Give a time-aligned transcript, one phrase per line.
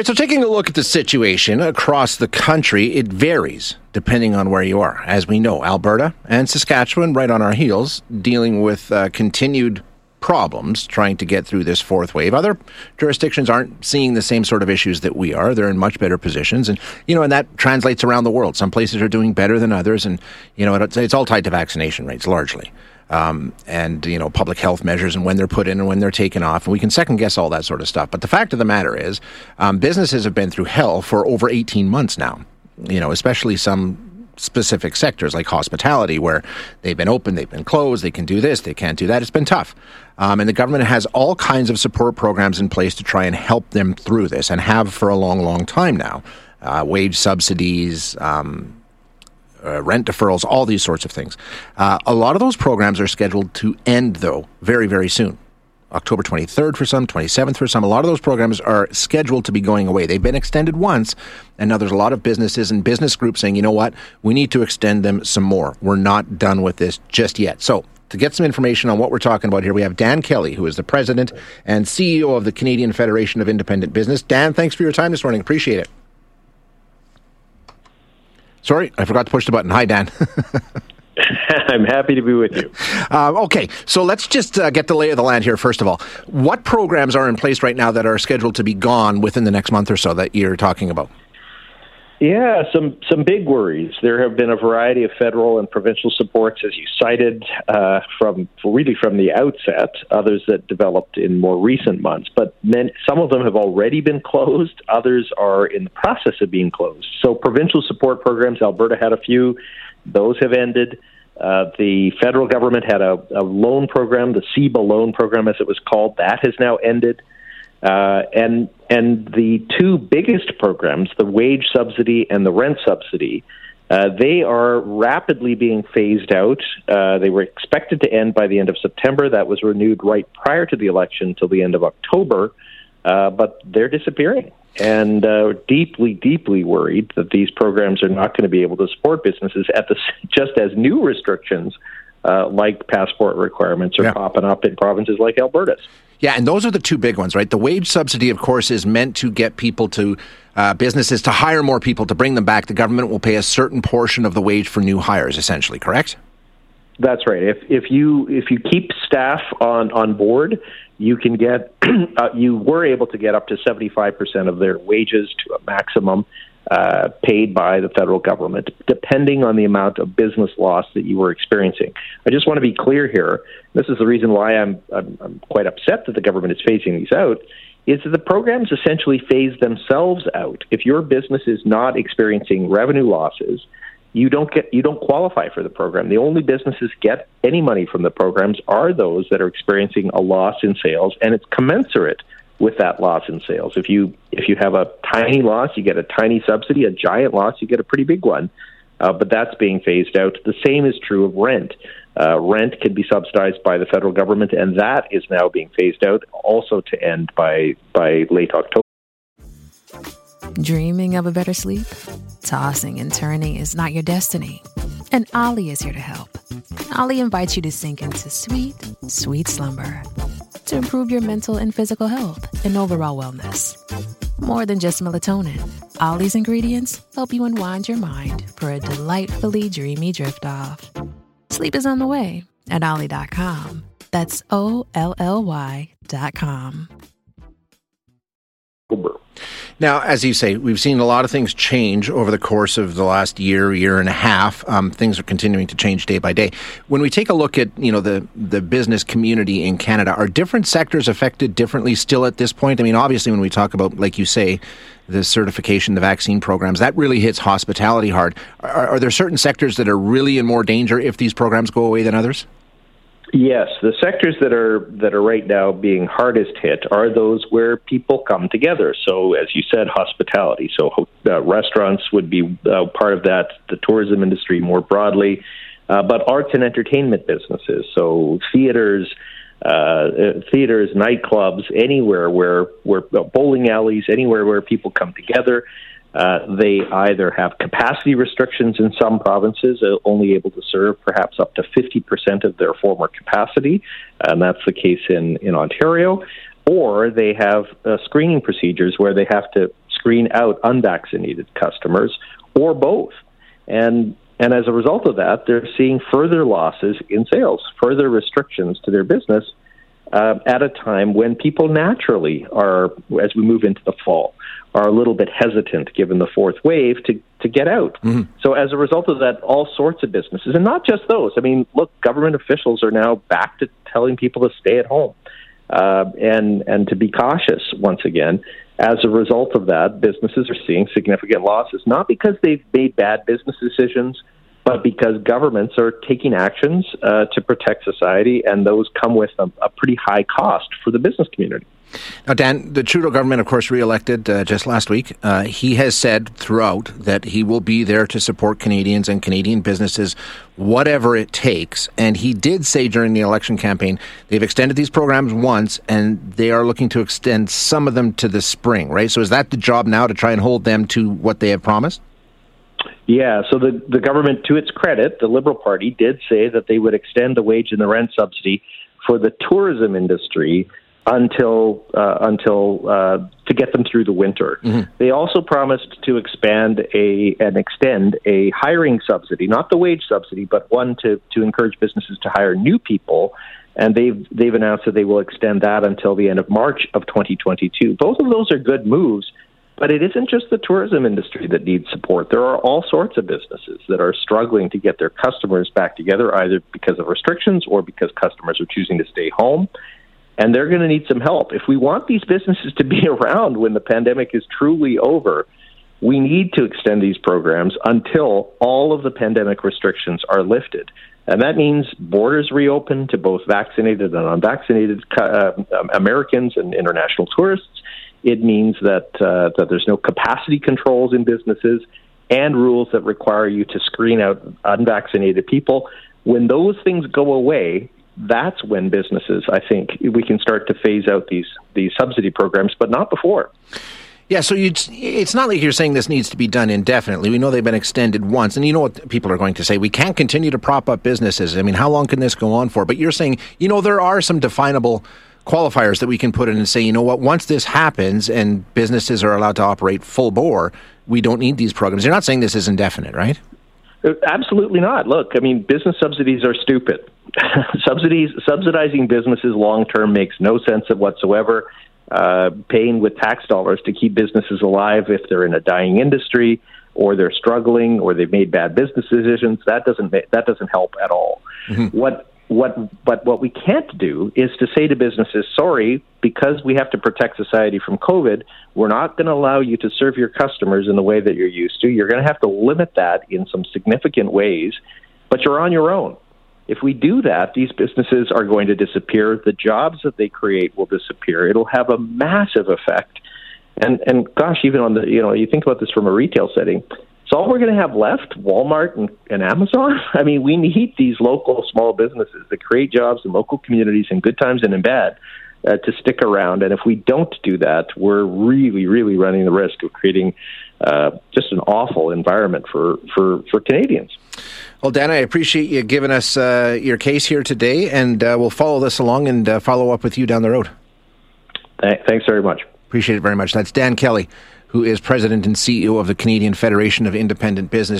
[0.00, 4.48] right, so taking a look at the situation across the country, it varies depending on
[4.48, 5.02] where you are.
[5.04, 9.82] As we know, Alberta and Saskatchewan, right on our heels, dealing with uh, continued
[10.20, 12.32] problems trying to get through this fourth wave.
[12.32, 12.58] Other
[12.96, 15.54] jurisdictions aren't seeing the same sort of issues that we are.
[15.54, 18.56] They're in much better positions, and you know, and that translates around the world.
[18.56, 20.18] Some places are doing better than others, and
[20.56, 22.72] you know, it's, it's all tied to vaccination rates largely.
[23.10, 26.12] Um, and you know public health measures and when they're put in and when they're
[26.12, 28.10] taken off, and we can second guess all that sort of stuff.
[28.10, 29.20] But the fact of the matter is,
[29.58, 32.44] um, businesses have been through hell for over 18 months now.
[32.88, 36.42] You know, especially some specific sectors like hospitality, where
[36.82, 39.22] they've been open, they've been closed, they can do this, they can't do that.
[39.22, 39.74] It's been tough.
[40.18, 43.36] Um, and the government has all kinds of support programs in place to try and
[43.36, 46.22] help them through this and have for a long, long time now.
[46.62, 48.79] Uh, wage subsidies, um,
[49.64, 51.36] uh, rent deferrals, all these sorts of things.
[51.76, 55.38] Uh, a lot of those programs are scheduled to end, though, very, very soon.
[55.92, 57.82] October 23rd for some, 27th for some.
[57.82, 60.06] A lot of those programs are scheduled to be going away.
[60.06, 61.16] They've been extended once,
[61.58, 64.34] and now there's a lot of businesses and business groups saying, you know what, we
[64.34, 65.76] need to extend them some more.
[65.82, 67.60] We're not done with this just yet.
[67.60, 70.54] So, to get some information on what we're talking about here, we have Dan Kelly,
[70.54, 71.32] who is the president
[71.64, 74.20] and CEO of the Canadian Federation of Independent Business.
[74.20, 75.40] Dan, thanks for your time this morning.
[75.40, 75.88] Appreciate it.
[78.62, 79.70] Sorry, I forgot to push the button.
[79.70, 80.10] Hi, Dan.
[81.68, 82.72] I'm happy to be with you.
[83.10, 85.86] Uh, okay, so let's just uh, get the lay of the land here, first of
[85.86, 86.00] all.
[86.26, 89.50] What programs are in place right now that are scheduled to be gone within the
[89.50, 91.10] next month or so that you're talking about?
[92.20, 93.94] Yeah, some some big worries.
[94.02, 98.46] There have been a variety of federal and provincial supports, as you cited, uh, from
[98.62, 99.94] really from the outset.
[100.10, 104.20] Others that developed in more recent months, but men, some of them have already been
[104.20, 104.82] closed.
[104.90, 107.06] Others are in the process of being closed.
[107.24, 108.60] So, provincial support programs.
[108.60, 109.56] Alberta had a few;
[110.04, 110.98] those have ended.
[111.40, 115.66] Uh, the federal government had a, a loan program, the CEBA loan program, as it
[115.66, 116.18] was called.
[116.18, 117.22] That has now ended.
[117.82, 123.42] Uh, and and the two biggest programs, the wage subsidy and the rent subsidy,
[123.90, 126.60] uh, they are rapidly being phased out.
[126.88, 129.28] Uh, they were expected to end by the end of September.
[129.28, 132.52] That was renewed right prior to the election till the end of October,
[133.04, 134.52] uh, but they're disappearing.
[134.78, 138.86] And uh, deeply, deeply worried that these programs are not going to be able to
[138.94, 139.96] support businesses at the
[140.28, 141.76] just as new restrictions
[142.24, 144.12] uh, like passport requirements are yeah.
[144.12, 145.80] popping up in provinces like Alberta's.
[146.20, 147.48] Yeah, and those are the two big ones, right?
[147.48, 150.16] The wage subsidy, of course, is meant to get people to
[150.54, 152.66] uh, businesses to hire more people to bring them back.
[152.66, 155.78] The government will pay a certain portion of the wage for new hires, essentially.
[155.78, 156.16] Correct?
[156.98, 157.42] That's right.
[157.42, 160.60] If if you if you keep staff on on board,
[160.98, 164.58] you can get uh, you were able to get up to seventy five percent of
[164.58, 166.26] their wages to a maximum
[166.70, 171.18] uh, paid by the federal government, depending on the amount of business loss that you
[171.18, 171.92] were experiencing.
[172.24, 173.42] I just want to be clear here.
[173.72, 176.96] This is the reason why I'm, I'm, I'm quite upset that the government is phasing
[176.98, 177.42] these out.
[177.86, 180.62] Is that the programs essentially phase themselves out?
[180.70, 183.66] If your business is not experiencing revenue losses,
[184.12, 186.08] you don't get you don't qualify for the program.
[186.08, 190.20] The only businesses get any money from the programs are those that are experiencing a
[190.20, 192.22] loss in sales, and it's commensurate
[192.60, 193.72] with that loss in sales.
[193.76, 196.84] If you if you have a tiny loss, you get a tiny subsidy.
[196.84, 198.50] A giant loss, you get a pretty big one.
[199.00, 200.36] Uh, but that's being phased out.
[200.44, 201.72] The same is true of rent.
[202.20, 206.04] Uh, rent can be subsidized by the federal government, and that is now being phased
[206.04, 208.82] out, also to end by by late October.
[210.60, 211.86] Dreaming of a better sleep?
[212.42, 214.62] Tossing and turning is not your destiny,
[215.12, 216.36] and Olly is here to help.
[216.98, 218.74] Olly invites you to sink into sweet,
[219.06, 220.02] sweet slumber
[220.70, 223.76] to improve your mental and physical health and overall wellness.
[224.40, 225.60] More than just melatonin,
[226.00, 230.90] Olly's ingredients help you unwind your mind for a delightfully dreamy drift off.
[231.50, 233.84] Sleep is on the way at Olly.com.
[234.12, 236.99] That's O L L Y.com.
[239.80, 242.96] Now, as you say, we've seen a lot of things change over the course of
[242.96, 244.62] the last year, year and a half.
[244.68, 246.50] Um, things are continuing to change day by day.
[246.88, 250.28] When we take a look at you know the the business community in Canada, are
[250.28, 252.78] different sectors affected differently still at this point?
[252.78, 254.60] I mean, obviously, when we talk about, like you say,
[255.08, 258.36] the certification, the vaccine programs, that really hits hospitality hard.
[258.60, 261.86] Are, are there certain sectors that are really in more danger if these programs go
[261.86, 262.46] away than others?
[263.32, 267.76] Yes, the sectors that are that are right now being hardest hit are those where
[267.76, 268.92] people come together.
[269.06, 270.68] So, as you said, hospitality.
[270.76, 273.50] So, uh, restaurants would be uh, part of that.
[273.68, 275.44] The tourism industry more broadly,
[275.88, 277.86] uh, but arts and entertainment businesses.
[277.94, 279.14] So, theaters,
[279.64, 280.08] uh,
[280.50, 285.64] theaters, nightclubs, anywhere where where uh, bowling alleys, anywhere where people come together.
[286.12, 291.38] Uh, they either have capacity restrictions in some provinces, uh, only able to serve perhaps
[291.38, 293.82] up to 50% of their former capacity,
[294.20, 296.22] and that's the case in, in Ontario,
[296.66, 302.18] or they have uh, screening procedures where they have to screen out unvaccinated customers
[302.54, 303.12] or both.
[303.68, 308.80] And and as a result of that, they're seeing further losses in sales, further restrictions
[308.84, 309.44] to their business
[310.12, 312.86] uh, at a time when people naturally are,
[313.22, 314.34] as we move into the fall,
[314.74, 317.98] are a little bit hesitant given the fourth wave to, to get out.
[318.02, 318.30] Mm-hmm.
[318.42, 321.32] So as a result of that, all sorts of businesses, and not just those.
[321.36, 325.14] I mean, look, government officials are now back to telling people to stay at home
[325.68, 328.42] uh, and and to be cautious once again.
[328.78, 333.26] As a result of that, businesses are seeing significant losses, not because they've made bad
[333.26, 334.22] business decisions,
[334.70, 339.50] but because governments are taking actions uh, to protect society, and those come with a,
[339.60, 341.66] a pretty high cost for the business community.
[342.28, 345.16] Now, Dan, the Trudeau government, of course, reelected uh, just last week.
[345.24, 349.60] Uh, he has said throughout that he will be there to support Canadians and Canadian
[349.60, 350.14] businesses,
[350.54, 351.88] whatever it takes.
[351.98, 356.52] And he did say during the election campaign they've extended these programs once, and they
[356.52, 359.10] are looking to extend some of them to the spring, right?
[359.10, 361.60] So is that the job now to try and hold them to what they have
[361.60, 362.00] promised?
[363.10, 366.78] Yeah, so the, the government, to its credit, the Liberal Party did say that they
[366.78, 368.62] would extend the wage and the rent subsidy
[369.04, 370.70] for the tourism industry
[371.06, 373.18] until uh, until uh,
[373.48, 374.60] to get them through the winter.
[374.62, 374.92] Mm-hmm.
[374.98, 380.44] They also promised to expand a and extend a hiring subsidy, not the wage subsidy,
[380.44, 383.32] but one to to encourage businesses to hire new people.
[383.74, 387.06] And they've they've announced that they will extend that until the end of March of
[387.06, 387.96] 2022.
[387.98, 389.32] Both of those are good moves.
[389.80, 392.28] But it isn't just the tourism industry that needs support.
[392.30, 396.32] There are all sorts of businesses that are struggling to get their customers back together,
[396.36, 399.68] either because of restrictions or because customers are choosing to stay home
[400.40, 401.52] and they're going to need some help.
[401.52, 405.46] If we want these businesses to be around when the pandemic is truly over,
[406.00, 410.90] we need to extend these programs until all of the pandemic restrictions are lifted.
[411.26, 415.52] And that means borders reopen to both vaccinated and unvaccinated uh,
[415.92, 417.79] Americans and international tourists.
[418.22, 421.82] It means that uh, that there's no capacity controls in businesses
[422.28, 425.88] and rules that require you to screen out unvaccinated people.
[426.24, 431.08] When those things go away, that's when businesses, I think, we can start to phase
[431.08, 433.50] out these these subsidy programs, but not before.
[434.28, 437.30] Yeah, so it's not like you're saying this needs to be done indefinitely.
[437.30, 439.76] We know they've been extended once, and you know what people are going to say.
[439.76, 441.56] We can't continue to prop up businesses.
[441.56, 442.84] I mean, how long can this go on for?
[442.84, 445.04] But you're saying, you know, there are some definable
[445.46, 448.72] qualifiers that we can put in and say, you know what, once this happens and
[448.74, 450.72] businesses are allowed to operate full bore,
[451.06, 452.04] we don't need these programs.
[452.04, 453.38] You're not saying this is indefinite, right?
[454.04, 455.06] Uh, absolutely not.
[455.06, 457.10] Look, I mean, business subsidies are stupid.
[457.86, 461.70] subsidies subsidizing businesses long term makes no sense whatsoever.
[462.10, 466.60] Uh, paying with tax dollars to keep businesses alive if they're in a dying industry
[466.94, 471.10] or they're struggling or they've made bad business decisions that doesn't that doesn't help at
[471.10, 471.40] all.
[471.68, 471.96] Mm-hmm.
[471.96, 476.74] What what but what we can't do is to say to businesses, sorry, because we
[476.74, 478.42] have to protect society from COVID,
[478.74, 481.46] we're not going to allow you to serve your customers in the way that you're
[481.46, 481.88] used to.
[481.88, 484.72] You're going to have to limit that in some significant ways,
[485.28, 486.16] but you're on your own.
[486.66, 489.40] If we do that, these businesses are going to disappear.
[489.44, 491.48] The jobs that they create will disappear.
[491.48, 493.20] It'll have a massive effect.
[493.76, 496.50] And and gosh, even on the you know you think about this from a retail
[496.52, 496.82] setting,
[497.30, 498.36] it's all we're going to have left.
[498.42, 500.00] Walmart and, and Amazon.
[500.14, 504.18] I mean, we need these local small businesses that create jobs in local communities in
[504.18, 505.16] good times and in bad.
[505.62, 506.62] Uh, to stick around.
[506.62, 510.32] And if we don't do that, we're really, really running the risk of creating
[510.80, 514.16] uh, just an awful environment for, for, for Canadians.
[514.82, 518.48] Well, Dan, I appreciate you giving us uh, your case here today, and uh, we'll
[518.48, 520.70] follow this along and uh, follow up with you down the road.
[522.08, 522.62] Thanks very much.
[522.88, 523.52] Appreciate it very much.
[523.52, 524.30] That's Dan Kelly,
[524.72, 527.98] who is president and CEO of the Canadian Federation of Independent Business.